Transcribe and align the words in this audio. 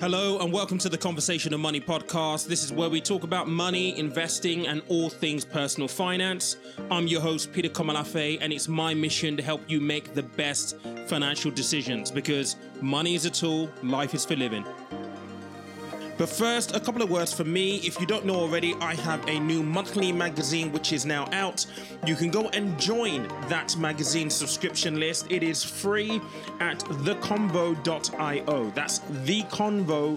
Hello, 0.00 0.38
and 0.38 0.50
welcome 0.50 0.78
to 0.78 0.88
the 0.88 0.96
Conversation 0.96 1.52
of 1.52 1.60
Money 1.60 1.78
podcast. 1.78 2.46
This 2.46 2.64
is 2.64 2.72
where 2.72 2.88
we 2.88 3.02
talk 3.02 3.22
about 3.22 3.48
money, 3.48 3.98
investing, 3.98 4.66
and 4.66 4.80
all 4.88 5.10
things 5.10 5.44
personal 5.44 5.88
finance. 5.88 6.56
I'm 6.90 7.06
your 7.06 7.20
host, 7.20 7.52
Peter 7.52 7.68
Komolafe, 7.68 8.38
and 8.40 8.50
it's 8.50 8.66
my 8.66 8.94
mission 8.94 9.36
to 9.36 9.42
help 9.42 9.60
you 9.68 9.78
make 9.78 10.14
the 10.14 10.22
best 10.22 10.78
financial 11.06 11.50
decisions 11.50 12.10
because 12.10 12.56
money 12.80 13.14
is 13.14 13.26
a 13.26 13.30
tool, 13.30 13.68
life 13.82 14.14
is 14.14 14.24
for 14.24 14.36
living. 14.36 14.64
But 16.20 16.28
first, 16.28 16.76
a 16.76 16.80
couple 16.80 17.00
of 17.00 17.10
words 17.10 17.32
for 17.32 17.44
me. 17.44 17.76
If 17.76 17.98
you 17.98 18.04
don't 18.04 18.26
know 18.26 18.34
already, 18.34 18.74
I 18.74 18.94
have 18.94 19.26
a 19.26 19.40
new 19.40 19.62
monthly 19.62 20.12
magazine 20.12 20.70
which 20.70 20.92
is 20.92 21.06
now 21.06 21.26
out. 21.32 21.64
You 22.06 22.14
can 22.14 22.30
go 22.30 22.50
and 22.50 22.78
join 22.78 23.26
that 23.48 23.74
magazine 23.78 24.28
subscription 24.28 25.00
list. 25.00 25.32
It 25.32 25.42
is 25.42 25.64
free 25.64 26.20
at 26.60 26.80
theconvo.io. 26.80 28.70
That's 28.74 28.98
theconvo.io. 28.98 30.14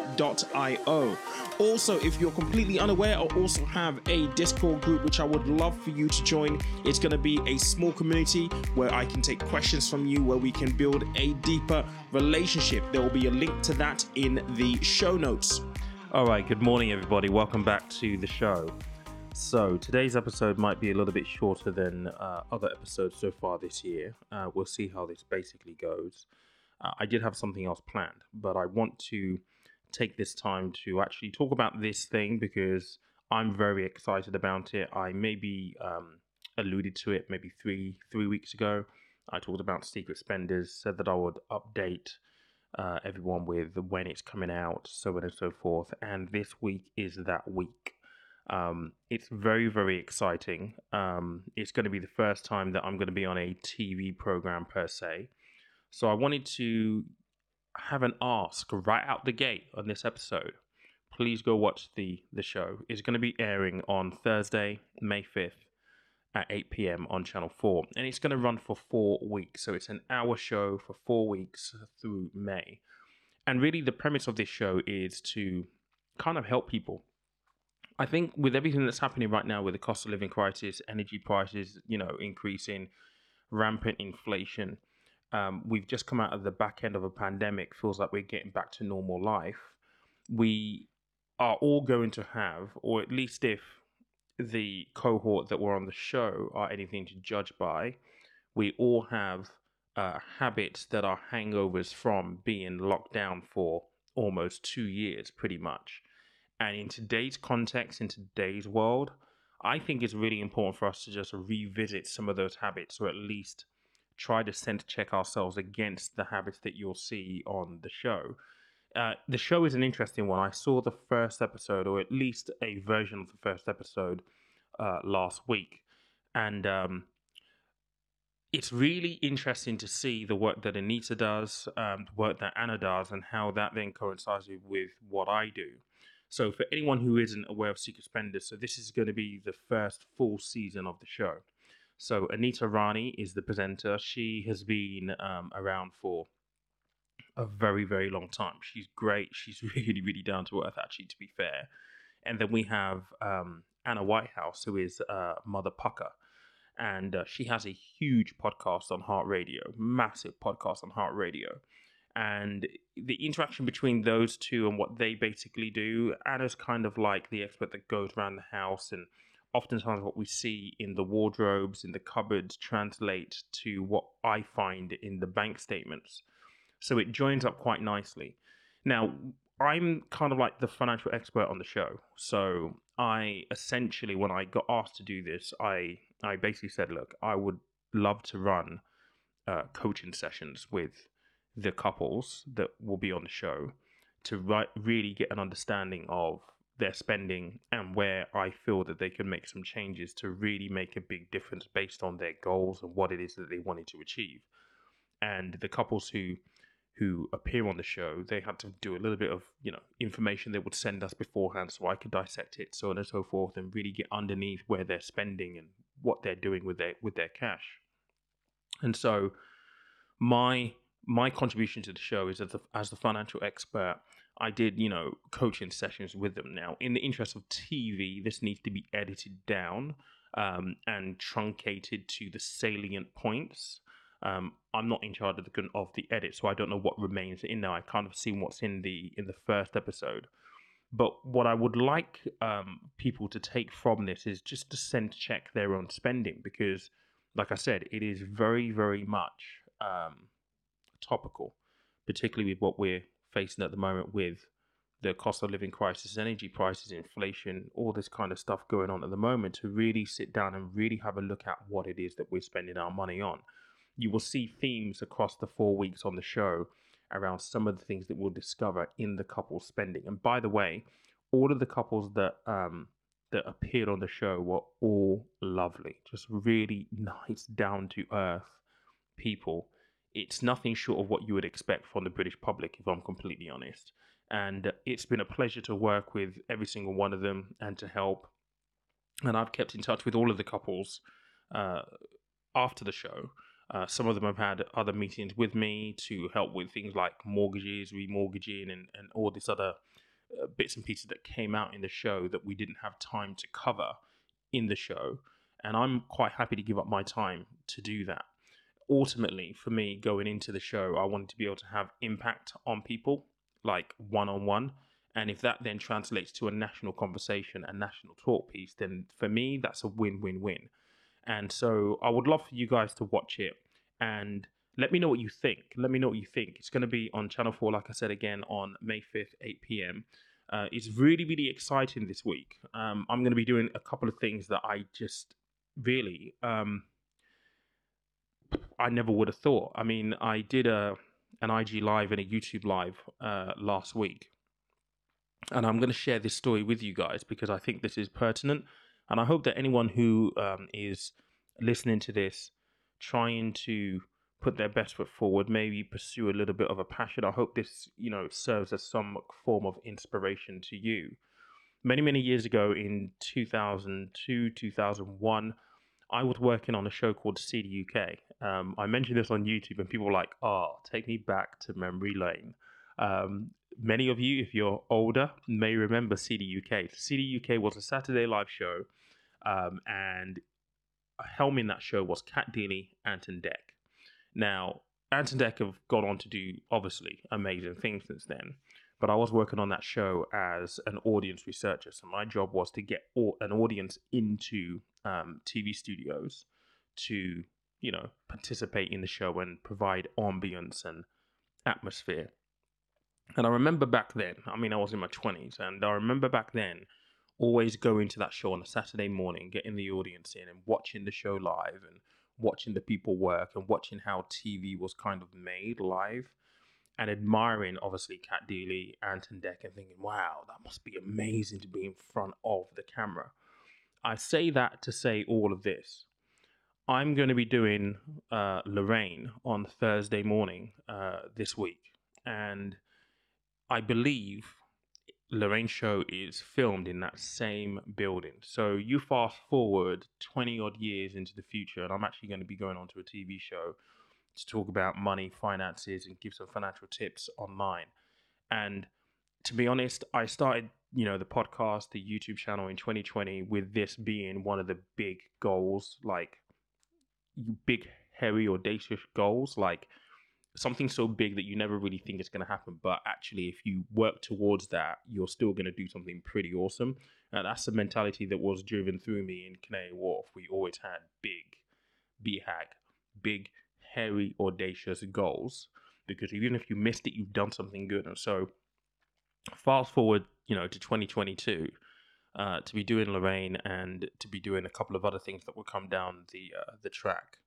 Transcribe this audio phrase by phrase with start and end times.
[1.58, 5.82] Also, if you're completely unaware, I also have a Discord group which I would love
[5.84, 6.60] for you to join.
[6.84, 10.38] It's going to be a small community where I can take questions from you, where
[10.38, 12.84] we can build a deeper relationship.
[12.92, 15.62] There will be a link to that in the show notes.
[16.14, 17.28] All right, good morning, everybody.
[17.28, 18.72] Welcome back to the show.
[19.34, 23.58] So, today's episode might be a little bit shorter than uh, other episodes so far
[23.58, 24.14] this year.
[24.32, 26.28] Uh, we'll see how this basically goes.
[26.82, 29.40] Uh, I did have something else planned, but I want to
[29.92, 33.00] take this time to actually talk about this thing because
[33.32, 34.90] I'm very excited about it.
[34.94, 36.20] I maybe um,
[36.60, 38.86] alluded to it maybe three three weeks ago.
[39.32, 42.18] I talked about secret spenders, said that I would update
[42.78, 45.94] uh, everyone with when it's coming out, so on and so forth.
[46.02, 47.94] And this week is that week.
[48.50, 50.76] Um, it's very, very exciting.
[50.92, 53.56] Um, it's going to be the first time that I'm going to be on a
[53.64, 55.30] TV program per se.
[55.92, 57.04] So I wanted to
[57.78, 60.54] have an ask right out the gate on this episode.
[61.16, 62.80] Please go watch the the show.
[62.90, 65.52] It's going to be airing on Thursday, May 5th
[66.36, 67.08] at 8 p.m.
[67.10, 67.84] on Channel 4.
[67.96, 69.64] And it's going to run for four weeks.
[69.64, 72.80] So it's an hour show for four weeks through May.
[73.46, 75.66] And really, the premise of this show is to
[76.18, 77.04] kind of help people.
[78.00, 81.20] I think with everything that's happening right now with the cost of living crisis, energy
[81.20, 82.90] prices, you know, increasing,
[83.52, 84.78] rampant inflation,
[85.32, 87.76] um, we've just come out of the back end of a pandemic.
[87.76, 89.60] Feels like we're getting back to normal life.
[90.30, 90.88] We
[91.40, 93.62] are all going to have, or at least if
[94.40, 97.96] the cohort that were on the show are anything to judge by,
[98.56, 99.52] we all have
[99.96, 103.84] uh, habits that are hangovers from being locked down for
[104.16, 106.02] almost two years, pretty much.
[106.60, 109.12] And in today's context, in today's world,
[109.64, 113.08] I think it's really important for us to just revisit some of those habits, or
[113.08, 113.66] at least
[114.18, 118.36] try to sense check ourselves against the habits that you'll see on the show.
[118.96, 120.40] Uh, the show is an interesting one.
[120.40, 124.22] I saw the first episode, or at least a version of the first episode,
[124.80, 125.82] uh, last week,
[126.36, 127.06] and um,
[128.52, 132.78] it's really interesting to see the work that Anita does, um, the work that Anna
[132.78, 135.70] does, and how that then coincides with what I do.
[136.30, 139.42] So, for anyone who isn't aware of Secret Spenders, so this is going to be
[139.44, 141.38] the first full season of the show.
[141.98, 143.98] So, Anita Rani is the presenter.
[144.00, 146.28] She has been um, around for
[147.38, 148.56] a very, very long time.
[148.62, 149.30] She's great.
[149.32, 151.70] She's really, really down to earth, actually, to be fair.
[152.26, 156.10] And then we have um, Anna Whitehouse, who is uh, Mother Pukka.
[156.78, 161.60] And uh, she has a huge podcast on Heart Radio, massive podcast on Heart Radio.
[162.16, 167.30] And the interaction between those two and what they basically do, Anna's kind of like
[167.30, 169.06] the expert that goes around the house and
[169.54, 174.94] oftentimes what we see in the wardrobes in the cupboards translate to what I find
[174.94, 176.24] in the bank statements.
[176.84, 178.36] So it joins up quite nicely.
[178.84, 179.14] Now,
[179.62, 182.02] I'm kind of like the financial expert on the show.
[182.18, 187.16] So I essentially, when I got asked to do this, I I basically said, look,
[187.22, 187.60] I would
[187.94, 188.82] love to run
[189.48, 191.08] uh, coaching sessions with
[191.56, 193.72] the couples that will be on the show
[194.26, 196.42] to really get an understanding of
[196.80, 200.98] their spending and where I feel that they can make some changes to really make
[200.98, 204.02] a big difference based on their goals and what it is that they wanted to
[204.02, 204.42] achieve.
[205.22, 206.36] And the couples who
[206.98, 209.80] who appear on the show, they had to do a little bit of, you know,
[210.00, 213.24] information they would send us beforehand so I could dissect it, so on and so
[213.24, 215.68] forth, and really get underneath where they're spending and
[216.02, 217.80] what they're doing with their with their cash.
[218.82, 219.32] And so
[220.20, 220.74] my
[221.06, 223.98] my contribution to the show is as the, as the financial expert,
[224.40, 226.56] I did, you know, coaching sessions with them.
[226.56, 229.96] Now, in the interest of TV, this needs to be edited down
[230.36, 233.82] um, and truncated to the salient points.
[234.24, 236.98] Um, I'm not in charge of the of the edit, so I don't know what
[236.98, 237.72] remains in there.
[237.72, 240.28] I kind of seen what's in the in the first episode.
[240.94, 245.16] But what I would like um, people to take from this is just to sense
[245.16, 246.92] check their own spending because,
[247.36, 250.28] like I said, it is very, very much um,
[251.02, 251.56] topical,
[252.06, 254.46] particularly with what we're facing at the moment with
[255.02, 259.04] the cost of living crisis, energy prices, inflation, all this kind of stuff going on
[259.04, 259.56] at the moment.
[259.56, 262.42] To really sit down and really have a look at what it is that we're
[262.42, 263.40] spending our money on
[263.98, 266.68] you will see themes across the four weeks on the show
[267.12, 270.04] around some of the things that we'll discover in the couple's spending.
[270.08, 270.84] And by the way,
[271.32, 272.88] all of the couples that um,
[273.32, 278.44] that appeared on the show were all lovely, just really nice, down to earth
[279.18, 279.68] people.
[280.14, 283.50] It's nothing short of what you would expect from the British public, if I'm completely
[283.50, 283.92] honest.
[284.30, 287.88] And it's been a pleasure to work with every single one of them and to
[287.88, 288.28] help.
[289.24, 291.02] And I've kept in touch with all of the couples
[291.54, 291.82] uh,
[292.56, 293.32] after the show.
[293.72, 297.14] Uh, some of them have had other meetings with me to help with things like
[297.26, 299.74] mortgages, remortgaging, and, and all this other
[300.42, 303.36] uh, bits and pieces that came out in the show that we didn't have time
[303.36, 303.94] to cover
[304.52, 305.20] in the show.
[305.64, 308.26] And I'm quite happy to give up my time to do that.
[308.90, 312.54] Ultimately, for me, going into the show, I wanted to be able to have impact
[312.68, 313.26] on people,
[313.64, 314.74] like one on one.
[315.16, 319.30] And if that then translates to a national conversation, a national talk piece, then for
[319.30, 320.70] me, that's a win win win.
[321.28, 323.54] And so I would love for you guys to watch it
[324.02, 324.48] and
[324.78, 325.60] let me know what you think.
[325.78, 326.56] Let me know what you think.
[326.58, 329.62] It's going to be on Channel 4, like I said again, on May 5th, 8
[329.62, 330.04] p.m.
[330.52, 332.56] Uh, it's really, really exciting this week.
[332.74, 335.36] Um, I'm going to be doing a couple of things that I just
[335.82, 336.84] really, um,
[338.80, 339.72] I never would have thought.
[339.76, 340.96] I mean, I did a
[341.42, 344.30] an IG live and a YouTube live uh, last week,
[345.52, 348.08] and I'm going to share this story with you guys because I think this is
[348.08, 348.64] pertinent,
[349.10, 351.12] and I hope that anyone who um, is
[351.62, 352.52] listening to this,
[353.00, 354.00] trying to
[354.42, 357.24] put their best foot forward, maybe pursue a little bit of a passion.
[357.24, 361.16] I hope this, you know, serves as some form of inspiration to you.
[361.84, 365.54] Many, many years ago in 2002, 2001,
[366.12, 368.18] I was working on a show called CD UK.
[368.46, 371.74] Um, I mentioned this on YouTube, and people were like, oh, take me back to
[371.76, 372.54] memory lane.
[373.00, 376.90] Um, many of you, if you're older, may remember CD UK.
[376.94, 378.84] CD UK was a Saturday live show,
[379.46, 380.40] um, and
[381.40, 383.74] helming that show was Cat Deeley, Ant and Dec.
[384.36, 384.82] Now,
[385.12, 388.56] Ant and Dec have gone on to do obviously amazing things since then.
[389.00, 392.72] But I was working on that show as an audience researcher, so my job was
[392.72, 396.46] to get an audience into um, TV studios
[397.08, 397.44] to,
[397.82, 401.04] you know, participate in the show and provide ambience and
[401.66, 402.32] atmosphere.
[403.38, 406.30] And I remember back then, I mean, I was in my 20s, and I remember
[406.30, 406.82] back then
[407.40, 411.04] always going to that show on a Saturday morning, getting the audience in and watching
[411.04, 412.00] the show live and
[412.38, 416.30] watching the people work and watching how TV was kind of made live
[416.98, 421.60] and admiring obviously Cat Deeley, Ant and Dec, and thinking, wow, that must be amazing
[421.62, 423.32] to be in front of the camera.
[424.04, 426.06] I say that to say all of this.
[426.88, 427.96] I'm going to be doing
[428.30, 431.80] uh, Lorraine on Thursday morning uh, this week,
[432.26, 432.76] and
[433.70, 434.46] I believe
[435.32, 438.34] Lorraine show is filmed in that same building.
[438.42, 442.46] So you fast forward 20 odd years into the future, and I'm actually going to
[442.46, 443.74] be going on to a TV show
[444.36, 447.86] to talk about money, finances, and give some financial tips online.
[448.52, 448.86] And
[449.46, 453.74] to be honest, I started, you know, the podcast, the YouTube channel in 2020 with
[453.74, 456.38] this being one of the big goals, like
[457.66, 459.88] big, hairy, audacious goals, like
[460.56, 462.78] something so big that you never really think it's going to happen.
[462.82, 466.96] But actually, if you work towards that, you're still going to do something pretty awesome.
[467.32, 470.28] And that's the mentality that was driven through me in Canary Wharf.
[470.36, 471.58] We always had big,
[472.24, 472.76] BHAG,
[473.22, 473.50] big,
[473.96, 475.68] hairy, audacious goals.
[476.08, 478.06] Because even if you missed it, you've done something good.
[478.06, 478.50] And so,
[479.56, 481.68] fast forward, you know, to 2022.
[482.36, 485.56] Uh, to be doing Lorraine and to be doing a couple of other things that
[485.56, 487.38] will come down the uh, the track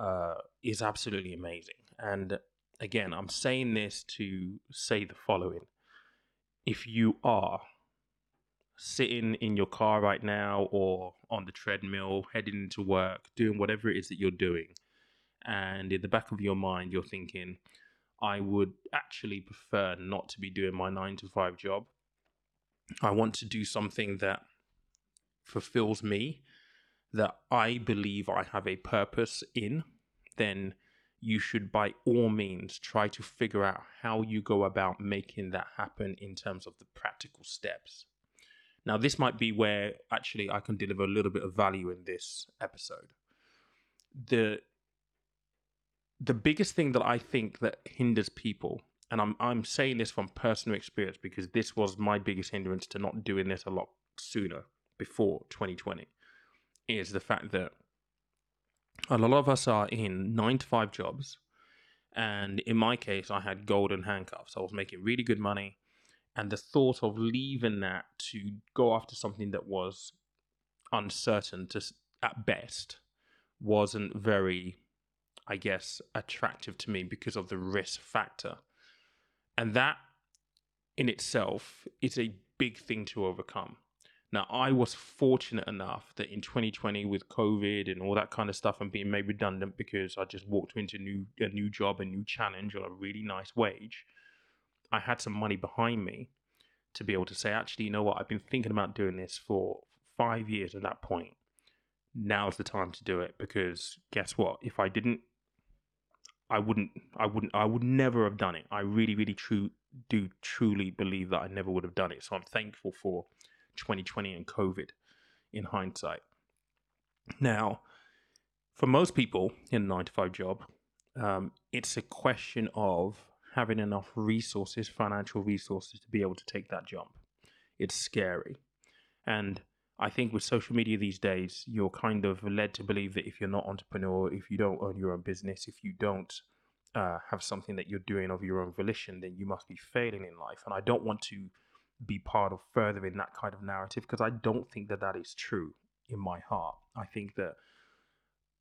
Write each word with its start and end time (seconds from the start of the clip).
uh, 0.00 0.34
is 0.62 0.82
absolutely 0.82 1.34
amazing. 1.34 1.74
And 1.98 2.38
again, 2.80 3.12
I'm 3.12 3.28
saying 3.28 3.74
this 3.74 4.04
to 4.16 4.58
say 4.72 5.04
the 5.04 5.14
following. 5.14 5.66
If 6.66 6.86
you 6.86 7.16
are 7.22 7.60
sitting 8.76 9.34
in 9.36 9.56
your 9.56 9.66
car 9.66 10.00
right 10.00 10.22
now 10.22 10.68
or 10.72 11.14
on 11.30 11.44
the 11.44 11.52
treadmill, 11.52 12.24
heading 12.32 12.54
into 12.54 12.82
work, 12.82 13.26
doing 13.36 13.58
whatever 13.58 13.88
it 13.88 13.96
is 13.96 14.08
that 14.08 14.18
you're 14.18 14.30
doing, 14.30 14.68
and 15.44 15.92
in 15.92 16.00
the 16.00 16.08
back 16.08 16.32
of 16.32 16.40
your 16.40 16.56
mind, 16.56 16.92
you're 16.92 17.02
thinking, 17.02 17.58
I 18.22 18.40
would 18.40 18.72
actually 18.94 19.40
prefer 19.40 19.96
not 19.98 20.28
to 20.30 20.40
be 20.40 20.50
doing 20.50 20.74
my 20.74 20.88
nine 20.90 21.16
to 21.18 21.28
five 21.28 21.56
job. 21.56 21.84
I 23.02 23.10
want 23.10 23.34
to 23.34 23.44
do 23.44 23.64
something 23.64 24.18
that 24.18 24.40
fulfills 25.44 26.02
me, 26.02 26.42
that 27.12 27.36
I 27.50 27.78
believe 27.78 28.28
I 28.28 28.44
have 28.52 28.66
a 28.66 28.76
purpose 28.76 29.42
in, 29.54 29.84
then 30.36 30.74
you 31.24 31.38
should 31.38 31.72
by 31.72 31.94
all 32.04 32.28
means 32.28 32.78
try 32.78 33.08
to 33.08 33.22
figure 33.22 33.64
out 33.64 33.82
how 34.02 34.20
you 34.22 34.42
go 34.42 34.64
about 34.64 35.00
making 35.00 35.50
that 35.50 35.66
happen 35.76 36.14
in 36.20 36.34
terms 36.34 36.66
of 36.66 36.74
the 36.78 36.84
practical 36.94 37.42
steps. 37.42 38.04
Now, 38.84 38.98
this 38.98 39.18
might 39.18 39.38
be 39.38 39.50
where 39.50 39.94
actually 40.12 40.50
I 40.50 40.60
can 40.60 40.76
deliver 40.76 41.04
a 41.04 41.08
little 41.08 41.30
bit 41.30 41.42
of 41.42 41.54
value 41.54 41.90
in 41.90 42.04
this 42.04 42.46
episode. 42.60 43.08
The 44.28 44.60
the 46.20 46.34
biggest 46.34 46.74
thing 46.74 46.92
that 46.92 47.04
I 47.04 47.18
think 47.18 47.58
that 47.60 47.78
hinders 47.84 48.28
people, 48.28 48.82
and 49.10 49.20
I'm 49.20 49.34
I'm 49.40 49.64
saying 49.64 49.96
this 49.96 50.10
from 50.10 50.28
personal 50.28 50.76
experience 50.76 51.16
because 51.20 51.48
this 51.48 51.74
was 51.74 51.96
my 51.96 52.18
biggest 52.18 52.50
hindrance 52.50 52.86
to 52.88 52.98
not 52.98 53.24
doing 53.24 53.48
this 53.48 53.64
a 53.64 53.70
lot 53.70 53.88
sooner 54.18 54.64
before 54.98 55.44
2020, 55.48 56.06
is 56.88 57.10
the 57.10 57.20
fact 57.20 57.50
that 57.52 57.72
a 59.08 59.18
lot 59.18 59.32
of 59.32 59.48
us 59.48 59.68
are 59.68 59.86
in 59.88 60.34
nine 60.34 60.58
to 60.58 60.66
five 60.66 60.92
jobs. 60.92 61.38
And 62.16 62.60
in 62.60 62.76
my 62.76 62.96
case, 62.96 63.30
I 63.30 63.40
had 63.40 63.66
golden 63.66 64.04
handcuffs. 64.04 64.56
I 64.56 64.60
was 64.60 64.72
making 64.72 65.02
really 65.02 65.22
good 65.22 65.40
money. 65.40 65.78
And 66.36 66.50
the 66.50 66.56
thought 66.56 67.02
of 67.02 67.18
leaving 67.18 67.80
that 67.80 68.06
to 68.30 68.40
go 68.74 68.94
after 68.94 69.14
something 69.14 69.50
that 69.52 69.66
was 69.66 70.12
uncertain 70.92 71.66
to, 71.68 71.80
at 72.22 72.46
best 72.46 72.98
wasn't 73.60 74.16
very, 74.16 74.78
I 75.46 75.56
guess, 75.56 76.00
attractive 76.14 76.78
to 76.78 76.90
me 76.90 77.02
because 77.02 77.36
of 77.36 77.48
the 77.48 77.58
risk 77.58 78.00
factor. 78.00 78.56
And 79.56 79.74
that 79.74 79.96
in 80.96 81.08
itself 81.08 81.86
is 82.00 82.18
a 82.18 82.34
big 82.58 82.78
thing 82.78 83.04
to 83.06 83.26
overcome. 83.26 83.76
Now, 84.34 84.48
I 84.50 84.72
was 84.72 84.94
fortunate 84.94 85.68
enough 85.68 86.12
that 86.16 86.28
in 86.28 86.40
2020, 86.40 87.04
with 87.04 87.28
COVID 87.28 87.88
and 87.88 88.02
all 88.02 88.16
that 88.16 88.32
kind 88.32 88.50
of 88.50 88.56
stuff, 88.56 88.80
and 88.80 88.90
being 88.90 89.08
made 89.08 89.28
redundant 89.28 89.76
because 89.76 90.16
I 90.18 90.24
just 90.24 90.48
walked 90.48 90.72
into 90.76 90.96
a 90.96 90.98
new 90.98 91.24
a 91.38 91.50
new 91.50 91.70
job, 91.70 92.00
a 92.00 92.04
new 92.04 92.24
challenge 92.24 92.74
on 92.74 92.82
a 92.82 92.90
really 92.90 93.22
nice 93.22 93.54
wage, 93.54 94.04
I 94.90 94.98
had 94.98 95.20
some 95.20 95.34
money 95.34 95.54
behind 95.54 96.04
me 96.04 96.30
to 96.94 97.04
be 97.04 97.12
able 97.12 97.26
to 97.26 97.34
say, 97.36 97.52
actually, 97.52 97.84
you 97.84 97.92
know 97.92 98.02
what? 98.02 98.16
I've 98.18 98.26
been 98.26 98.40
thinking 98.40 98.72
about 98.72 98.96
doing 98.96 99.16
this 99.16 99.38
for 99.38 99.82
five 100.16 100.50
years 100.50 100.74
at 100.74 100.82
that 100.82 101.00
point. 101.00 101.36
Now's 102.12 102.56
the 102.56 102.64
time 102.64 102.90
to 102.90 103.04
do 103.04 103.20
it 103.20 103.36
because 103.38 103.98
guess 104.10 104.36
what? 104.36 104.56
If 104.62 104.80
I 104.80 104.88
didn't, 104.88 105.20
I 106.50 106.58
wouldn't, 106.58 106.90
I 107.16 107.26
wouldn't, 107.26 107.54
I 107.54 107.66
would 107.66 107.84
never 107.84 108.24
have 108.24 108.36
done 108.36 108.56
it. 108.56 108.66
I 108.72 108.80
really, 108.80 109.14
really 109.14 109.34
true 109.34 109.70
do 110.08 110.28
truly 110.42 110.90
believe 110.90 111.30
that 111.30 111.42
I 111.42 111.46
never 111.46 111.70
would 111.70 111.84
have 111.84 111.94
done 111.94 112.10
it. 112.10 112.24
So 112.24 112.34
I'm 112.34 112.42
thankful 112.42 112.92
for 113.00 113.26
2020 113.76 114.32
and 114.34 114.46
COVID 114.46 114.90
in 115.52 115.64
hindsight. 115.64 116.20
Now, 117.40 117.80
for 118.74 118.86
most 118.86 119.14
people 119.14 119.52
in 119.70 119.82
a 119.82 119.86
nine 119.86 120.04
to 120.04 120.12
five 120.12 120.32
job, 120.32 120.64
um, 121.20 121.52
it's 121.72 121.96
a 121.96 122.02
question 122.02 122.68
of 122.74 123.16
having 123.54 123.78
enough 123.78 124.10
resources, 124.16 124.88
financial 124.88 125.42
resources, 125.42 126.00
to 126.00 126.10
be 126.10 126.22
able 126.22 126.34
to 126.34 126.44
take 126.46 126.68
that 126.68 126.86
jump. 126.86 127.08
It's 127.78 127.94
scary. 127.94 128.56
And 129.26 129.60
I 129.98 130.10
think 130.10 130.32
with 130.32 130.42
social 130.42 130.74
media 130.74 130.98
these 130.98 131.20
days, 131.20 131.64
you're 131.66 131.90
kind 131.90 132.24
of 132.24 132.42
led 132.42 132.74
to 132.74 132.84
believe 132.84 133.14
that 133.14 133.26
if 133.26 133.40
you're 133.40 133.48
not 133.48 133.66
entrepreneur, 133.66 134.32
if 134.32 134.50
you 134.50 134.58
don't 134.58 134.82
own 134.82 134.98
your 134.98 135.12
own 135.12 135.20
business, 135.20 135.66
if 135.68 135.84
you 135.84 135.92
don't 135.98 136.32
uh, 136.96 137.18
have 137.30 137.42
something 137.42 137.76
that 137.76 137.88
you're 137.88 138.00
doing 138.00 138.30
of 138.30 138.42
your 138.42 138.60
own 138.60 138.72
volition, 138.72 139.20
then 139.20 139.34
you 139.36 139.46
must 139.46 139.68
be 139.68 139.76
failing 139.76 140.24
in 140.24 140.38
life. 140.38 140.62
And 140.66 140.74
I 140.74 140.80
don't 140.80 141.04
want 141.04 141.22
to 141.22 141.48
be 142.04 142.18
part 142.18 142.52
of 142.52 142.60
furthering 142.72 143.16
that 143.16 143.34
kind 143.38 143.54
of 143.54 143.62
narrative 143.62 144.02
because 144.02 144.20
I 144.20 144.30
don't 144.30 144.70
think 144.70 144.88
that 144.88 145.00
that 145.00 145.16
is 145.16 145.34
true 145.34 145.74
in 146.08 146.18
my 146.18 146.40
heart. 146.40 146.76
I 146.96 147.06
think 147.06 147.34
that 147.36 147.54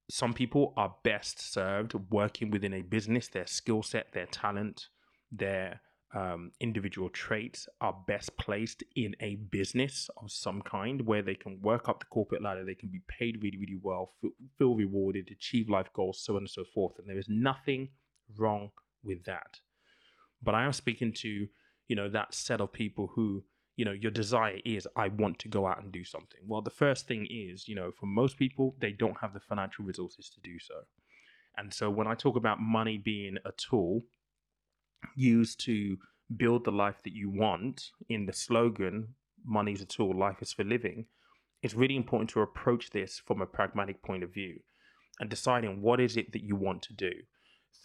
some 0.09 0.33
people 0.33 0.73
are 0.77 0.95
best 1.03 1.53
served 1.53 1.93
working 2.09 2.51
within 2.51 2.73
a 2.73 2.81
business, 2.81 3.27
their 3.27 3.47
skill 3.47 3.83
set, 3.83 4.13
their 4.13 4.25
talent, 4.27 4.87
their 5.31 5.81
um, 6.13 6.51
individual 6.59 7.09
traits 7.09 7.67
are 7.81 7.95
best 8.07 8.37
placed 8.37 8.83
in 8.95 9.15
a 9.19 9.35
business 9.35 10.09
of 10.17 10.31
some 10.31 10.61
kind 10.61 11.07
where 11.07 11.23
they 11.23 11.33
can 11.33 11.59
work 11.61 11.89
up 11.89 11.99
the 11.99 12.05
corporate 12.05 12.43
ladder, 12.43 12.63
they 12.63 12.75
can 12.75 12.89
be 12.89 13.01
paid 13.07 13.41
really, 13.41 13.57
really 13.57 13.79
well, 13.81 14.11
feel, 14.21 14.31
feel 14.57 14.75
rewarded, 14.75 15.29
achieve 15.31 15.69
life 15.69 15.89
goals, 15.93 16.21
so 16.23 16.35
on 16.35 16.43
and 16.43 16.49
so 16.49 16.63
forth. 16.73 16.93
And 16.99 17.09
there 17.09 17.17
is 17.17 17.27
nothing 17.29 17.89
wrong 18.37 18.69
with 19.03 19.23
that. 19.25 19.59
But 20.41 20.53
I 20.53 20.65
am 20.65 20.73
speaking 20.73 21.13
to 21.21 21.47
you 21.87 21.95
know 21.95 22.09
that 22.09 22.33
set 22.33 22.61
of 22.61 22.71
people 22.71 23.11
who 23.15 23.43
you 23.75 23.85
know 23.85 23.91
your 23.91 24.11
desire 24.11 24.59
is 24.65 24.87
i 24.95 25.07
want 25.07 25.39
to 25.39 25.47
go 25.47 25.65
out 25.67 25.81
and 25.81 25.91
do 25.91 26.03
something. 26.03 26.41
Well 26.45 26.61
the 26.61 26.69
first 26.69 27.07
thing 27.07 27.27
is 27.29 27.67
you 27.67 27.75
know 27.75 27.91
for 27.91 28.05
most 28.05 28.37
people 28.37 28.75
they 28.79 28.91
don't 28.91 29.19
have 29.21 29.33
the 29.33 29.39
financial 29.39 29.85
resources 29.85 30.29
to 30.29 30.41
do 30.41 30.59
so. 30.59 30.75
And 31.57 31.73
so 31.73 31.89
when 31.89 32.07
i 32.07 32.15
talk 32.15 32.35
about 32.35 32.59
money 32.59 32.97
being 32.97 33.37
a 33.45 33.51
tool 33.51 34.01
used 35.15 35.59
to 35.65 35.97
build 36.37 36.63
the 36.63 36.71
life 36.71 37.01
that 37.03 37.13
you 37.13 37.29
want 37.29 37.91
in 38.09 38.25
the 38.25 38.33
slogan 38.33 39.15
money 39.45 39.73
is 39.73 39.81
a 39.81 39.85
tool 39.85 40.17
life 40.17 40.41
is 40.41 40.53
for 40.53 40.63
living 40.63 41.05
it's 41.63 41.73
really 41.73 41.95
important 41.95 42.29
to 42.29 42.41
approach 42.41 42.89
this 42.89 43.21
from 43.25 43.41
a 43.41 43.45
pragmatic 43.45 44.03
point 44.03 44.23
of 44.23 44.33
view 44.33 44.59
and 45.19 45.29
deciding 45.29 45.81
what 45.81 45.99
is 45.99 46.17
it 46.17 46.33
that 46.33 46.43
you 46.43 46.55
want 46.55 46.81
to 46.83 46.93
do. 46.93 47.11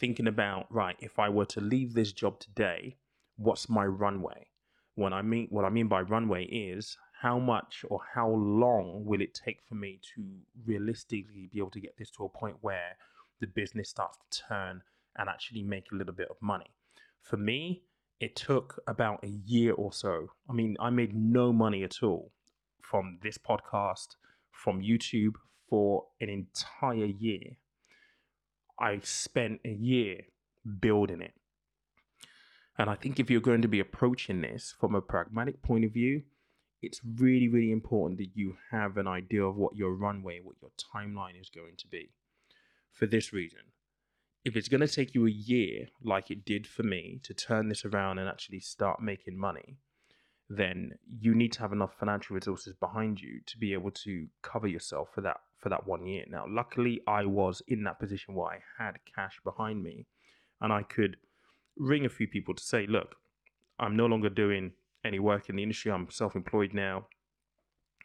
Thinking 0.01 0.27
about 0.27 0.67
right 0.71 0.97
if 1.01 1.19
i 1.19 1.29
were 1.29 1.47
to 1.47 1.61
leave 1.61 1.95
this 1.95 2.13
job 2.13 2.39
today 2.41 2.97
what's 3.39 3.69
my 3.69 3.87
runway? 3.87 4.49
When 4.95 5.13
I 5.13 5.23
mean 5.23 5.47
what 5.51 5.65
I 5.65 5.71
mean 5.71 5.89
by 5.89 6.03
runway 6.03 6.45
is 6.45 6.99
how 7.21 7.39
much 7.39 7.85
or 7.89 8.01
how 8.15 8.29
long 8.29 9.05
will 9.05 9.21
it 9.21 9.35
take 9.35 9.61
for 9.69 9.75
me 9.75 10.01
to 10.15 10.25
realistically 10.67 11.49
be 11.53 11.59
able 11.59 11.71
to 11.71 11.81
get 11.81 11.97
this 11.97 12.11
to 12.11 12.25
a 12.25 12.29
point 12.29 12.57
where 12.61 12.97
the 13.41 13.47
business 13.47 13.89
starts 13.89 14.19
to 14.31 14.43
turn 14.49 14.83
and 15.17 15.29
actually 15.29 15.63
make 15.63 15.87
a 15.93 15.95
little 15.97 16.15
bit 16.15 16.29
of 16.31 16.37
money. 16.41 16.73
For 17.23 17.37
me, 17.37 17.83
it 18.21 18.37
took 18.37 18.81
about 18.87 19.21
a 19.25 19.29
year 19.29 19.73
or 19.73 19.93
so. 19.93 20.29
I 20.49 20.53
mean, 20.53 20.77
I 20.81 20.91
made 20.91 21.15
no 21.15 21.53
money 21.53 21.83
at 21.85 22.03
all 22.03 22.33
from 22.81 23.19
this 23.23 23.39
podcast, 23.39 24.17
from 24.51 24.81
YouTube 24.81 25.35
for 25.69 26.05
an 26.21 26.29
entire 26.29 27.05
year. 27.05 27.57
I 28.79 29.01
spent 29.03 29.61
a 29.65 29.73
year 29.73 30.21
building 30.81 31.21
it. 31.21 31.35
And 32.79 32.89
I 32.89 32.95
think 32.95 33.19
if 33.19 33.29
you're 33.29 33.41
going 33.41 33.63
to 33.63 33.69
be 33.69 33.81
approaching 33.81 34.41
this 34.41 34.75
from 34.79 34.95
a 34.95 35.03
pragmatic 35.03 35.63
point 35.63 35.85
of 35.85 35.93
view, 35.93 36.23
it's 36.81 37.01
really, 37.17 37.49
really 37.49 37.73
important 37.73 38.19
that 38.19 38.31
you 38.37 38.57
have 38.71 38.97
an 38.97 39.09
idea 39.09 39.45
of 39.45 39.57
what 39.57 39.75
your 39.75 39.95
runway, 39.95 40.41
what 40.41 40.57
your 40.63 40.71
timeline 40.95 41.41
is 41.41 41.51
going 41.51 41.75
to 41.79 41.89
be. 41.89 42.11
For 42.93 43.07
this 43.07 43.33
reason, 43.33 43.61
if 44.45 44.57
it's 44.57 44.69
going 44.69 44.81
to 44.81 44.89
take 44.89 45.15
you 45.15 45.27
a 45.27 45.31
year, 45.31 45.89
like 46.03 46.31
it 46.31 46.45
did 46.45 46.67
for 46.69 46.85
me, 46.85 47.21
to 47.25 47.35
turn 47.35 47.69
this 47.69 47.85
around 47.85 48.19
and 48.19 48.29
actually 48.29 48.61
start 48.61 49.03
making 49.03 49.37
money, 49.37 49.79
then 50.49 50.93
you 51.21 51.35
need 51.35 51.53
to 51.53 51.61
have 51.61 51.73
enough 51.73 51.99
financial 51.99 52.35
resources 52.35 52.75
behind 52.75 53.21
you 53.21 53.41
to 53.47 53.59
be 53.59 53.73
able 53.73 53.91
to 53.91 54.29
cover 54.43 54.67
yourself 54.67 55.09
for 55.15 55.21
that 55.21 55.39
for 55.59 55.69
that 55.69 55.87
one 55.87 56.07
year. 56.07 56.25
Now, 56.29 56.47
luckily, 56.49 57.01
I 57.07 57.25
was 57.27 57.61
in 57.67 57.83
that 57.85 57.99
position 57.99 58.35
where 58.35 58.53
I 58.53 58.59
had 58.79 59.01
cash 59.13 59.41
behind 59.43 59.83
me, 59.83 60.07
and 60.61 60.73
I 60.73 60.85
could 60.85 61.17
ring 61.79 62.05
a 62.05 62.09
few 62.09 62.27
people 62.27 62.55
to 62.55 62.63
say, 62.63 62.87
look, 62.87 63.17
I'm 63.79 63.97
no 63.97 64.07
longer 64.07 64.29
doing 64.29 64.73
any 65.05 65.19
work 65.19 65.49
in 65.49 65.57
the 65.57 65.63
industry. 65.63 65.93
I'm 65.93 66.11
self-employed 66.11 66.75
now. 66.75 67.07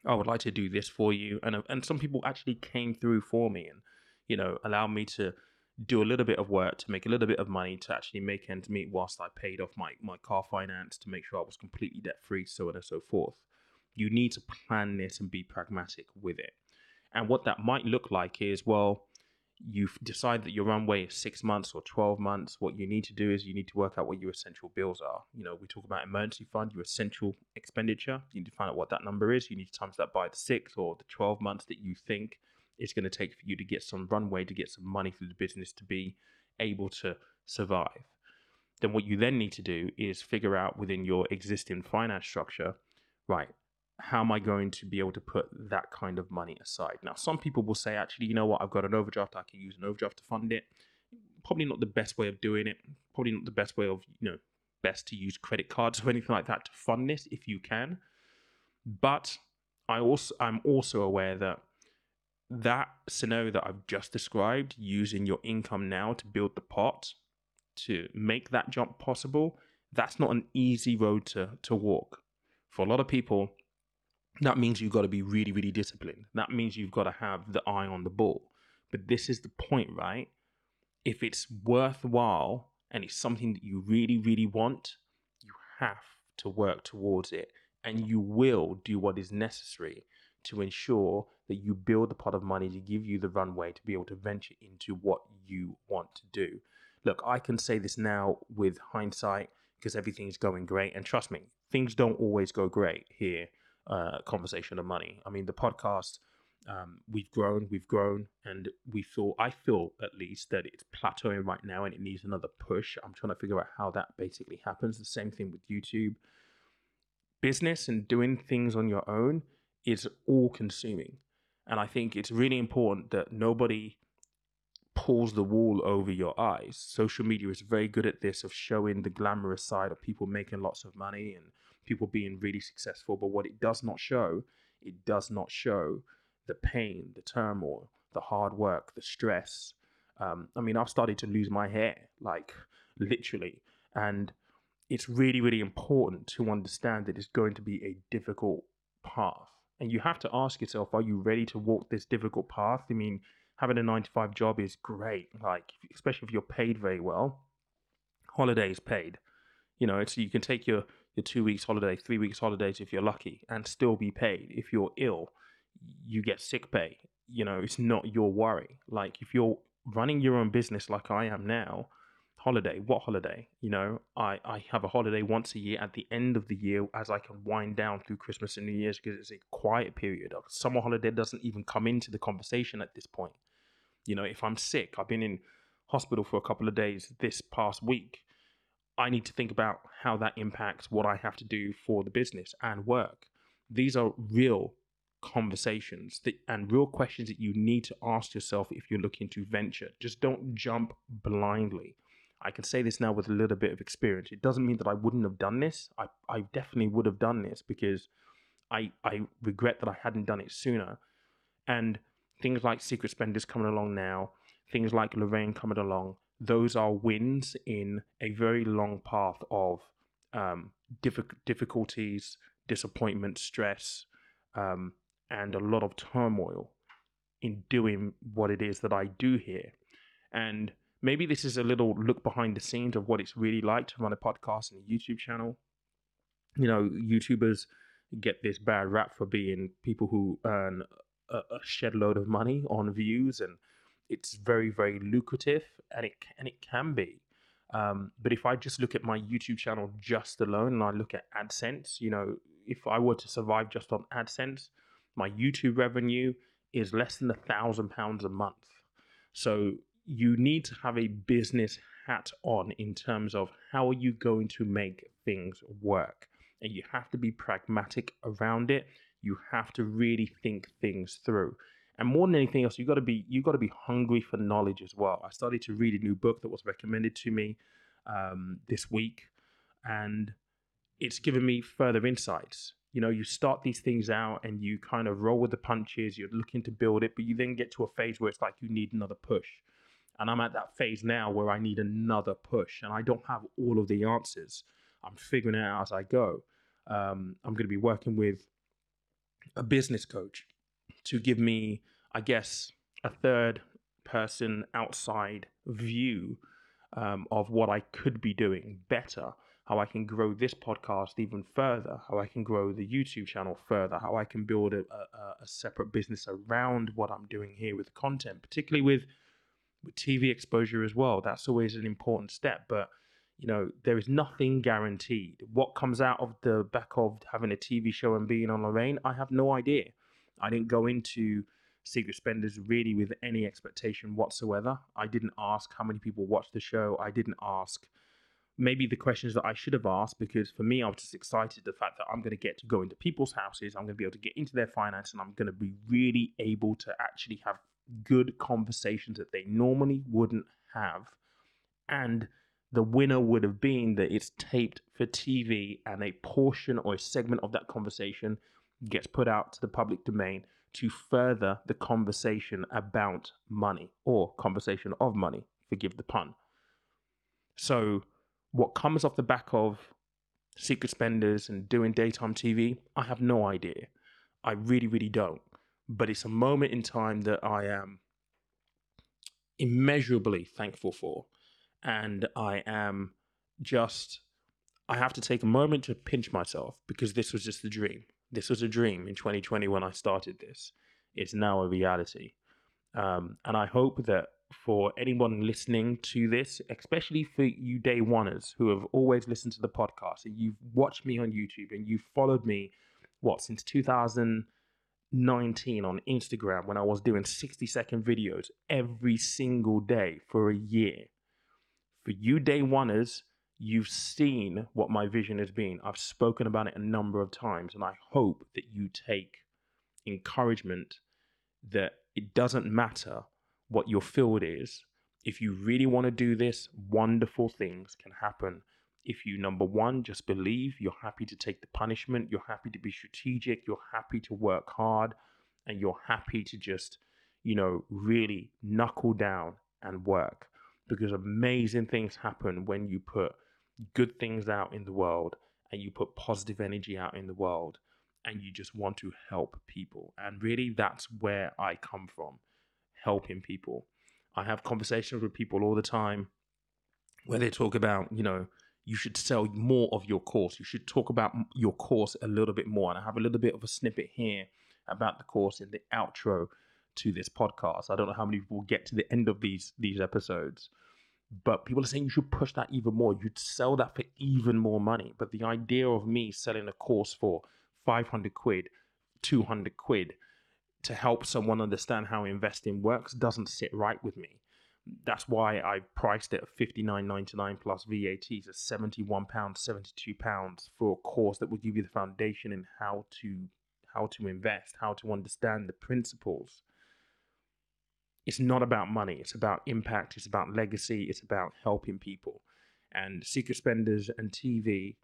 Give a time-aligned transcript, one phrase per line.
[0.05, 3.21] I would like to do this for you, and and some people actually came through
[3.21, 3.79] for me and
[4.27, 5.33] you know allowed me to
[5.85, 8.19] do a little bit of work to make a little bit of money to actually
[8.19, 11.43] make ends meet whilst I paid off my my car finance to make sure I
[11.43, 13.35] was completely debt free, so on and so forth.
[13.95, 16.53] You need to plan this and be pragmatic with it.
[17.13, 19.05] And what that might look like is well,
[19.59, 23.13] you decide that your runway is six months or 12 months, what you need to
[23.13, 25.23] do is you need to work out what your essential bills are.
[25.33, 28.21] You know, we talk about emergency fund, your essential expenditure.
[28.31, 29.49] You need to find out what that number is.
[29.49, 32.39] You need to times that by the six or the 12 months that you think
[32.79, 35.27] it's going to take for you to get some runway, to get some money through
[35.27, 36.15] the business to be
[36.59, 38.03] able to survive.
[38.81, 42.75] Then what you then need to do is figure out within your existing finance structure,
[43.27, 43.49] right,
[44.03, 46.97] how am I going to be able to put that kind of money aside?
[47.03, 49.61] Now, some people will say, actually, you know what, I've got an overdraft, I can
[49.61, 50.65] use an overdraft to fund it.
[51.45, 52.75] Probably not the best way of doing it.
[53.15, 54.37] Probably not the best way of, you know,
[54.81, 57.97] best to use credit cards or anything like that to fund this if you can.
[58.85, 59.37] But
[59.87, 61.61] I also I'm also aware that
[62.49, 67.13] that scenario that I've just described, using your income now to build the pot
[67.85, 69.57] to make that jump possible,
[69.93, 72.19] that's not an easy road to to walk.
[72.69, 73.53] For a lot of people,
[74.41, 76.25] that means you've got to be really, really disciplined.
[76.33, 78.49] That means you've got to have the eye on the ball.
[78.91, 80.29] But this is the point, right?
[81.05, 84.97] If it's worthwhile and it's something that you really, really want,
[85.41, 86.03] you have
[86.37, 87.51] to work towards it.
[87.83, 90.05] And you will do what is necessary
[90.45, 93.81] to ensure that you build the pot of money to give you the runway to
[93.85, 96.59] be able to venture into what you want to do.
[97.03, 99.49] Look, I can say this now with hindsight
[99.79, 100.95] because everything's going great.
[100.95, 103.47] And trust me, things don't always go great here
[103.87, 105.19] uh, conversation of money.
[105.25, 106.19] I mean, the podcast
[106.65, 111.45] Um, we've grown, we've grown, and we feel, I feel at least that it's plateauing
[111.45, 112.97] right now and it needs another push.
[113.03, 114.97] I'm trying to figure out how that basically happens.
[114.97, 116.15] The same thing with YouTube.
[117.41, 119.43] Business and doing things on your own
[119.83, 121.17] is all consuming.
[121.67, 123.97] And I think it's really important that nobody
[124.95, 126.77] pulls the wool over your eyes.
[126.77, 130.61] Social media is very good at this of showing the glamorous side of people making
[130.61, 131.45] lots of money and
[131.85, 133.17] people being really successful.
[133.17, 134.43] But what it does not show,
[134.81, 136.01] it does not show
[136.47, 139.73] the pain, the turmoil, the hard work, the stress.
[140.19, 142.53] Um, I mean, I've started to lose my hair, like
[142.99, 143.61] literally.
[143.95, 144.31] And
[144.89, 148.63] it's really, really important to understand that it's going to be a difficult
[149.03, 149.49] path.
[149.79, 152.83] And you have to ask yourself, are you ready to walk this difficult path?
[152.89, 153.21] I mean,
[153.55, 157.39] having a nine to five job is great, like, especially if you're paid very well.
[158.35, 159.17] Holidays paid.
[159.79, 160.83] You know, it's you can take your,
[161.15, 164.47] your two weeks holiday, three weeks holidays if you're lucky, and still be paid.
[164.49, 165.29] If you're ill,
[166.05, 166.97] you get sick pay.
[167.27, 168.77] You know, it's not your worry.
[168.89, 171.87] Like if you're running your own business like I am now,
[172.43, 173.47] holiday, what holiday?
[173.61, 176.55] You know, I, I have a holiday once a year at the end of the
[176.55, 179.95] year as I can wind down through Christmas and New Year's because it's a quiet
[179.95, 180.33] period.
[180.33, 183.33] Of summer holiday doesn't even come into the conversation at this point.
[184.05, 185.39] You know, if I'm sick, I've been in
[185.85, 188.22] hospital for a couple of days this past week.
[188.97, 192.09] I need to think about how that impacts what I have to do for the
[192.09, 193.25] business and work.
[193.69, 194.73] These are real
[195.21, 199.45] conversations that, and real questions that you need to ask yourself if you're looking to
[199.45, 199.89] venture.
[199.99, 201.95] Just don't jump blindly.
[202.41, 204.29] I can say this now with a little bit of experience.
[204.31, 205.89] It doesn't mean that I wouldn't have done this.
[205.97, 208.09] I, I definitely would have done this because
[208.69, 210.99] I, I regret that I hadn't done it sooner.
[211.67, 211.99] And
[212.41, 214.31] things like Secret Spenders coming along now,
[214.71, 219.79] things like Lorraine coming along, those are wins in a very long path of
[220.33, 220.71] um,
[221.01, 222.37] diff- difficulties,
[222.67, 224.05] disappointment, stress,
[224.55, 224.93] um,
[225.29, 226.71] and a lot of turmoil
[227.41, 229.73] in doing what it is that I do here.
[230.31, 230.71] And
[231.01, 233.95] maybe this is a little look behind the scenes of what it's really like to
[233.99, 235.57] run a podcast and a YouTube channel.
[236.57, 237.65] You know, YouTubers
[238.21, 240.83] get this bad rap for being people who earn
[241.29, 243.57] a, a shed load of money on views, and
[244.13, 245.63] it's very, very lucrative,
[245.95, 247.21] and it and it can be.
[247.73, 251.13] Um, but if I just look at my YouTube channel just alone, and I look
[251.13, 252.35] at AdSense, you know,
[252.67, 254.69] if I were to survive just on AdSense,
[255.15, 256.33] my YouTube revenue
[256.71, 258.55] is less than a thousand pounds a month.
[259.33, 259.73] So
[260.05, 264.47] you need to have a business hat on in terms of how are you going
[264.49, 266.27] to make things work.
[266.61, 268.85] And you have to be pragmatic around it.
[269.21, 271.55] You have to really think things through.
[271.99, 274.37] And more than anything else, you got to be you got to be hungry for
[274.37, 275.21] knowledge as well.
[275.23, 277.57] I started to read a new book that was recommended to me
[278.07, 279.21] um, this week,
[279.85, 280.33] and
[280.99, 282.73] it's given me further insights.
[282.93, 286.17] You know you start these things out and you kind of roll with the punches
[286.17, 288.53] you're looking to build it but you then get to a phase where it's like
[288.59, 289.47] you need another push.
[290.19, 293.41] And i'm at that phase now where i need another push and i don't have
[293.57, 294.63] all of the answers.
[295.03, 296.43] I'm figuring it out as i go.
[296.85, 298.45] Um, i'm going to be working with
[299.55, 300.45] a business coach
[301.03, 301.81] to give me
[302.13, 302.71] i guess
[303.03, 303.61] a third
[304.03, 306.37] person outside view
[306.95, 309.33] um, of what i could be doing better
[309.65, 313.57] how I can grow this podcast even further, how I can grow the YouTube channel
[313.67, 317.75] further, how I can build a, a, a separate business around what I'm doing here
[317.75, 319.03] with content, particularly with
[319.83, 321.21] with TV exposure as well.
[321.21, 322.89] That's always an important step, but
[323.39, 325.43] you know there is nothing guaranteed.
[325.53, 328.99] What comes out of the back of having a TV show and being on Lorraine,
[329.05, 329.85] I have no idea.
[330.41, 331.43] I didn't go into
[331.83, 334.79] Secret Spenders really with any expectation whatsoever.
[334.95, 336.97] I didn't ask how many people watched the show.
[337.01, 337.85] I didn't ask
[338.57, 341.65] maybe the questions that I should have asked because for me, I was just excited
[341.65, 343.97] the fact that I'm going to get to go into people's houses, I'm going to
[343.97, 346.93] be able to get into their finance, and I'm going to be really able to
[346.99, 347.57] actually have
[348.03, 351.05] good conversations that they normally wouldn't have.
[351.89, 352.27] And
[352.71, 356.99] the winner would have been that it's taped for TV and a portion or a
[356.99, 358.37] segment of that conversation
[358.89, 364.93] gets put out to the public domain to further the conversation about money or conversation
[364.99, 366.33] of money, forgive the pun.
[367.57, 368.01] So
[368.51, 369.93] what comes off the back of
[370.57, 373.87] secret spenders and doing daytime TV, I have no idea.
[374.43, 375.41] I really, really don't.
[375.87, 377.99] But it's a moment in time that I am
[379.59, 381.25] immeasurably thankful for.
[381.83, 383.13] And I am
[383.61, 384.21] just,
[384.87, 388.03] I have to take a moment to pinch myself because this was just a dream.
[388.33, 390.71] This was a dream in 2020 when I started this.
[391.15, 392.31] It's now a reality.
[392.95, 394.25] Um, and I hope that
[394.65, 399.61] for anyone listening to this, especially for you day oneers who have always listened to
[399.61, 402.71] the podcast and you've watched me on YouTube and you've followed me,
[403.21, 410.21] what, since 2019, on Instagram when I was doing 60 second videos every single day
[410.27, 411.05] for a year.
[412.03, 413.21] For you day oneers,
[413.63, 415.79] you've seen what my vision has been.
[415.85, 419.37] I've spoken about it a number of times, and I hope that you take
[420.05, 420.95] encouragement
[421.71, 423.21] that it doesn't matter
[423.69, 424.81] what your field is.
[425.23, 428.61] If you really want to do this, wonderful things can happen.
[429.05, 432.79] If you, number one, just believe, you're happy to take the punishment, you're happy to
[432.79, 435.13] be strategic, you're happy to work hard,
[435.67, 436.97] and you're happy to just,
[437.43, 440.47] you know, really knuckle down and work.
[440.89, 443.31] Because amazing things happen when you put
[443.93, 445.35] good things out in the world
[445.71, 447.77] and you put positive energy out in the world
[448.25, 450.13] and you just want to help people.
[450.17, 452.39] And really, that's where I come from
[453.03, 453.87] helping people.
[454.35, 456.27] I have conversations with people all the time
[457.25, 458.47] where they talk about, you know,
[458.85, 460.59] you should sell more of your course.
[460.59, 462.91] You should talk about your course a little bit more.
[462.91, 464.45] And I have a little bit of a snippet here
[464.87, 466.47] about the course in the outro
[466.95, 467.89] to this podcast.
[467.89, 470.69] I don't know how many will get to the end of these these episodes,
[471.43, 473.17] but people are saying you should push that even more.
[473.21, 475.13] You'd sell that for even more money.
[475.17, 477.41] But the idea of me selling a course for
[477.85, 478.69] 500 quid,
[479.21, 480.13] 200 quid
[480.83, 484.39] to help someone understand how investing works doesn't sit right with me.
[485.05, 490.91] That's why I priced it at 59.99 plus VAT so 71 pounds, 72 pounds for
[490.91, 493.47] a course that will give you the foundation in how to
[493.93, 496.63] how to invest, how to understand the principles.
[498.25, 502.41] It's not about money, it's about impact, it's about legacy, it's about helping people.
[502.93, 504.95] And Secret Spenders and TV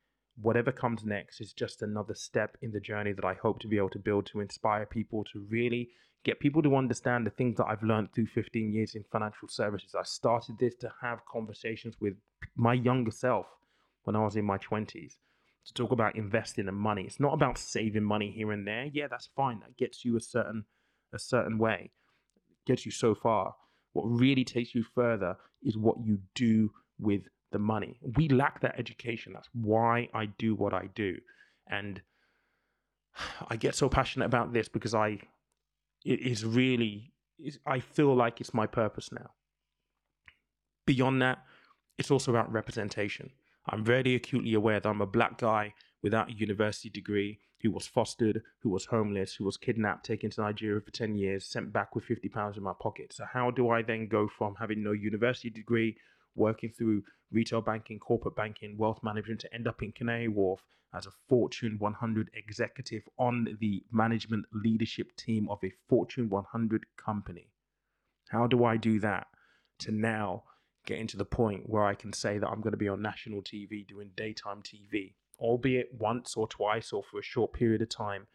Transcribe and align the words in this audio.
whatever 0.42 0.72
comes 0.72 1.04
next 1.04 1.42
is 1.42 1.54
just 1.54 1.82
another 1.82 2.14
step 2.14 2.58
in 2.62 2.72
the 2.72 2.80
journey 2.80 3.14
that 3.14 3.26
I 3.26 3.34
hope 3.34 3.60
to 3.60 3.68
be 3.68 3.78
able 3.78 3.90
to 3.92 4.00
build 4.00 4.26
to 4.28 4.40
inspire 4.40 4.86
people 4.86 5.24
to 5.34 5.46
really 5.50 5.90
get 6.24 6.40
people 6.40 6.62
to 6.64 6.76
understand 6.76 7.26
the 7.26 7.32
things 7.32 7.58
that 7.58 7.66
I've 7.68 7.84
learned 7.84 8.14
through 8.14 8.28
15 8.28 8.74
years 8.74 8.96
in 8.96 9.04
financial 9.12 9.48
services. 9.48 9.96
I 9.98 10.04
started 10.04 10.56
this 10.60 10.76
to 10.76 10.92
have 11.02 11.20
conversations 11.32 11.96
with 12.00 12.14
my 12.56 12.74
younger 12.74 13.12
self 13.12 13.48
when 14.04 14.16
I 14.16 14.24
was 14.24 14.36
in 14.36 14.46
my 14.46 14.58
20s 14.58 15.14
to 15.66 15.74
talk 15.74 15.92
about 15.92 16.16
investing 16.16 16.68
and 16.68 16.78
money. 16.78 17.04
It's 17.04 17.20
not 17.20 17.34
about 17.34 17.58
saving 17.58 18.04
money 18.04 18.32
here 18.32 18.52
and 18.52 18.68
there. 18.68 18.86
Yeah, 18.92 19.08
that's 19.08 19.30
fine. 19.36 19.60
That 19.60 19.78
gets 19.78 20.04
you 20.04 20.16
a 20.18 20.22
certain 20.22 20.66
a 21.12 21.20
certain 21.20 21.58
way. 21.58 21.92
Gets 22.70 22.86
you 22.86 22.92
so 22.92 23.16
far. 23.16 23.56
What 23.94 24.04
really 24.04 24.46
takes 24.46 24.76
you 24.76 24.84
further 24.84 25.36
is 25.64 25.76
what 25.76 25.96
you 26.04 26.20
do 26.36 26.70
with 27.00 27.24
the 27.52 27.58
money. 27.58 28.00
We 28.16 28.30
lack 28.30 28.62
that 28.62 28.78
education. 28.78 29.34
That's 29.34 29.50
why 29.54 30.08
I 30.14 30.28
do 30.38 30.54
what 30.54 30.72
I 30.72 30.90
do. 30.94 31.18
And 31.68 32.00
I 33.48 33.56
get 33.56 33.74
so 33.74 33.90
passionate 33.90 34.28
about 34.28 34.54
this 34.54 34.70
because 34.70 34.94
I 34.94 35.18
it 36.06 36.20
is 36.20 36.46
really 36.46 37.12
I 37.66 37.80
feel 37.80 38.14
like 38.14 38.40
it's 38.40 38.54
my 38.54 38.68
purpose 38.68 39.10
now. 39.12 39.32
Beyond 40.86 41.24
that, 41.24 41.40
it's 41.98 42.12
also 42.12 42.30
about 42.32 42.52
representation. 42.52 43.32
I'm 43.68 43.84
very 43.84 44.14
acutely 44.14 44.54
aware 44.54 44.80
that 44.80 44.88
I'm 44.88 45.02
a 45.02 45.08
black 45.08 45.40
guy 45.40 45.74
without 46.02 46.30
a 46.30 46.34
university 46.34 46.90
degree 46.90 47.40
who 47.62 47.72
was 47.72 47.88
fostered, 47.88 48.42
who 48.60 48.70
was 48.70 48.86
homeless, 48.86 49.36
who 49.36 49.44
was 49.44 49.58
kidnapped, 49.58 50.06
taken 50.06 50.30
to 50.30 50.42
Nigeria 50.42 50.80
for 50.82 50.92
10 50.92 51.16
years, 51.16 51.46
sent 51.46 51.74
back 51.74 51.96
with 51.96 52.06
50 52.06 52.30
pounds 52.30 52.58
in 52.58 52.64
my 52.64 52.74
pocket. 52.80 53.14
So, 53.14 53.26
how 53.32 53.52
do 53.52 53.70
I 53.70 53.82
then 53.82 54.08
go 54.08 54.28
from 54.28 54.56
having 54.56 54.82
no 54.82 54.92
university 54.92 55.50
degree, 55.50 55.98
working 56.36 56.72
through 56.72 57.04
retail 57.32 57.62
banking, 57.62 58.00
corporate 58.00 58.36
banking, 58.36 58.78
wealth 58.78 59.00
management 59.04 59.42
to 59.42 59.54
end 59.54 59.68
up 59.68 59.82
in 59.82 59.92
Canary 59.92 60.28
Wharf 60.28 60.62
as 60.94 61.06
a 61.06 61.12
Fortune 61.28 61.76
100 61.78 62.32
executive 62.34 63.04
on 63.18 63.58
the 63.60 63.84
management 63.92 64.46
leadership 64.54 65.16
team 65.16 65.48
of 65.50 65.60
a 65.64 65.72
Fortune 65.88 66.30
100 66.30 66.86
company. 66.98 67.52
How 68.30 68.48
do 68.48 68.64
I 68.64 68.78
do 68.78 69.00
that 69.00 69.28
to 69.80 69.92
now 69.92 70.44
getting 70.86 71.08
to 71.08 71.18
the 71.18 71.26
point 71.26 71.70
where 71.70 71.84
I 71.84 71.94
can 71.94 72.14
say 72.14 72.38
that 72.38 72.48
I'm 72.48 72.62
going 72.62 72.72
to 72.72 72.78
be 72.78 72.90
on 72.90 73.02
national 73.02 73.42
TV 73.42 73.88
doing 73.88 74.12
daytime 74.16 74.64
TV, 74.64 75.14
albeit 75.40 75.90
once 75.94 76.36
or 76.36 76.48
twice 76.48 76.92
or 76.92 77.04
for 77.04 77.20
a 77.20 77.24
short 77.24 77.54
period 77.54 77.82
of 77.82 77.90
time? 77.90 78.28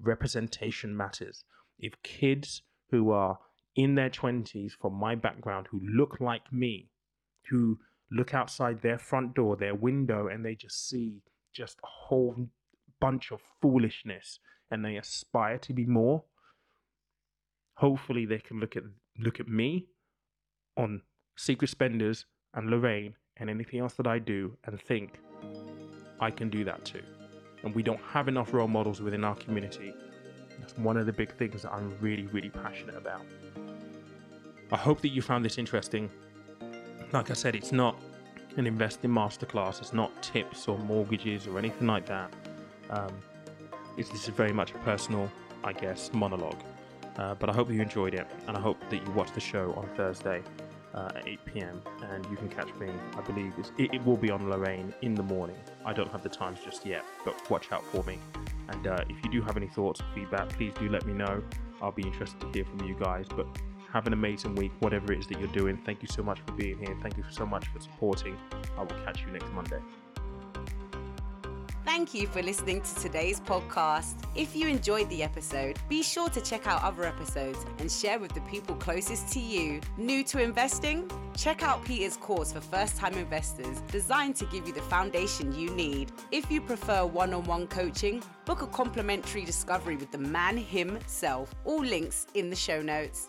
Representation 0.00 0.96
matters. 0.96 1.44
If 1.78 2.02
kids 2.02 2.62
who 2.90 3.10
are 3.10 3.38
in 3.76 3.94
their 3.94 4.10
20s 4.10 4.72
from 4.72 4.94
my 4.94 5.14
background 5.14 5.66
who 5.70 5.80
look 5.82 6.20
like 6.20 6.52
me 6.52 6.88
who 7.50 7.78
look 8.10 8.34
outside 8.34 8.80
their 8.80 8.98
front 8.98 9.34
door, 9.34 9.56
their 9.56 9.74
window, 9.74 10.28
and 10.28 10.44
they 10.44 10.54
just 10.54 10.88
see 10.88 11.22
just 11.52 11.78
a 11.82 11.86
whole 11.86 12.48
bunch 13.00 13.30
of 13.32 13.40
foolishness 13.60 14.38
and 14.70 14.84
they 14.84 14.96
aspire 14.96 15.58
to 15.58 15.72
be 15.72 15.84
more. 15.84 16.24
Hopefully 17.76 18.24
they 18.24 18.38
can 18.38 18.60
look 18.60 18.76
at 18.76 18.84
look 19.18 19.40
at 19.40 19.48
me 19.48 19.86
on 20.76 21.02
Secret 21.36 21.68
Spenders 21.68 22.26
and 22.54 22.70
Lorraine 22.70 23.14
and 23.36 23.50
anything 23.50 23.80
else 23.80 23.94
that 23.94 24.06
I 24.06 24.18
do 24.18 24.56
and 24.64 24.80
think 24.80 25.18
I 26.20 26.30
can 26.30 26.50
do 26.50 26.64
that 26.64 26.84
too. 26.84 27.02
And 27.62 27.74
we 27.74 27.82
don't 27.82 28.00
have 28.00 28.28
enough 28.28 28.52
role 28.52 28.68
models 28.68 29.00
within 29.00 29.24
our 29.24 29.34
community. 29.36 29.94
That's 30.60 30.76
one 30.78 30.96
of 30.96 31.06
the 31.06 31.12
big 31.12 31.32
things 31.36 31.62
that 31.62 31.72
I'm 31.72 31.96
really, 32.00 32.26
really 32.26 32.50
passionate 32.50 32.96
about. 32.96 33.22
I 34.72 34.76
hope 34.76 35.00
that 35.02 35.08
you 35.10 35.22
found 35.22 35.44
this 35.44 35.58
interesting 35.58 36.10
like 37.14 37.30
I 37.30 37.34
said, 37.34 37.54
it's 37.54 37.72
not 37.72 37.96
an 38.56 38.66
investing 38.66 39.10
masterclass. 39.10 39.80
It's 39.80 39.92
not 39.92 40.22
tips 40.22 40.66
or 40.68 40.76
mortgages 40.78 41.46
or 41.46 41.58
anything 41.58 41.86
like 41.86 42.06
that. 42.06 42.32
Um, 42.90 43.14
it's, 43.96 44.10
this 44.10 44.24
is 44.24 44.34
very 44.34 44.52
much 44.52 44.72
a 44.72 44.78
personal, 44.78 45.30
I 45.62 45.72
guess, 45.72 46.12
monologue. 46.12 46.60
Uh, 47.16 47.34
but 47.36 47.48
I 47.48 47.52
hope 47.52 47.70
you 47.70 47.80
enjoyed 47.80 48.14
it, 48.14 48.26
and 48.48 48.56
I 48.56 48.60
hope 48.60 48.78
that 48.90 48.96
you 48.96 49.10
watch 49.12 49.32
the 49.32 49.40
show 49.40 49.72
on 49.74 49.88
Thursday 49.96 50.42
uh, 50.94 51.10
at 51.14 51.26
8 51.26 51.40
p.m. 51.46 51.82
And 52.10 52.24
you 52.30 52.36
can 52.36 52.48
catch 52.48 52.72
me, 52.74 52.90
I 53.16 53.20
believe, 53.22 53.52
it, 53.78 53.94
it, 53.94 54.04
will 54.04 54.16
be 54.16 54.30
on 54.30 54.48
Lorraine 54.48 54.94
in 55.02 55.14
the 55.14 55.22
morning. 55.22 55.56
I 55.84 55.92
don't 55.92 56.10
have 56.10 56.22
the 56.22 56.28
times 56.28 56.60
just 56.64 56.86
yet, 56.86 57.04
but 57.24 57.50
watch 57.50 57.72
out 57.72 57.84
for 57.86 58.02
me. 58.04 58.18
And 58.68 58.86
uh, 58.86 59.04
if 59.08 59.16
you 59.24 59.30
do 59.30 59.42
have 59.42 59.56
any 59.56 59.68
thoughts 59.68 60.00
or 60.00 60.06
feedback, 60.14 60.48
please 60.50 60.72
do 60.78 60.88
let 60.88 61.04
me 61.06 61.12
know. 61.12 61.42
I'll 61.82 61.92
be 61.92 62.06
interested 62.06 62.40
to 62.40 62.50
hear 62.52 62.64
from 62.64 62.86
you 62.86 62.96
guys. 62.98 63.26
But 63.28 63.46
have 63.92 64.06
an 64.08 64.12
amazing 64.12 64.56
week, 64.56 64.72
whatever 64.80 65.12
it 65.12 65.20
is 65.20 65.26
that 65.28 65.38
you're 65.38 65.48
doing. 65.48 65.80
Thank 65.84 66.02
you 66.02 66.08
so 66.08 66.22
much 66.22 66.40
for 66.44 66.52
being 66.52 66.78
here. 66.78 66.96
Thank 67.00 67.16
you 67.16 67.24
so 67.30 67.46
much 67.46 67.68
for 67.68 67.80
supporting. 67.80 68.36
I 68.76 68.80
will 68.80 68.88
catch 69.04 69.22
you 69.22 69.30
next 69.32 69.52
Monday. 69.52 69.78
Thank 71.84 72.14
you 72.14 72.26
for 72.26 72.42
listening 72.42 72.80
to 72.80 72.94
today's 72.94 73.40
podcast. 73.40 74.14
If 74.34 74.56
you 74.56 74.68
enjoyed 74.68 75.08
the 75.10 75.22
episode, 75.22 75.78
be 75.86 76.02
sure 76.02 76.30
to 76.30 76.40
check 76.40 76.66
out 76.66 76.82
other 76.82 77.04
episodes 77.04 77.58
and 77.78 77.92
share 77.92 78.18
with 78.18 78.32
the 78.32 78.40
people 78.42 78.74
closest 78.76 79.30
to 79.34 79.40
you. 79.40 79.82
New 79.98 80.24
to 80.24 80.40
investing? 80.40 81.10
Check 81.36 81.62
out 81.62 81.84
Peter's 81.84 82.16
course 82.16 82.52
for 82.52 82.62
first 82.62 82.96
time 82.96 83.12
investors, 83.14 83.82
designed 83.92 84.34
to 84.36 84.46
give 84.46 84.66
you 84.66 84.72
the 84.72 84.80
foundation 84.80 85.54
you 85.54 85.70
need. 85.70 86.10
If 86.32 86.50
you 86.50 86.62
prefer 86.62 87.04
one 87.04 87.34
on 87.34 87.44
one 87.44 87.66
coaching, 87.66 88.22
book 88.46 88.62
a 88.62 88.66
complimentary 88.66 89.44
discovery 89.44 89.96
with 89.96 90.10
the 90.10 90.18
man 90.18 90.56
himself. 90.56 91.54
All 91.66 91.84
links 91.84 92.26
in 92.32 92.48
the 92.48 92.56
show 92.56 92.80
notes. 92.80 93.28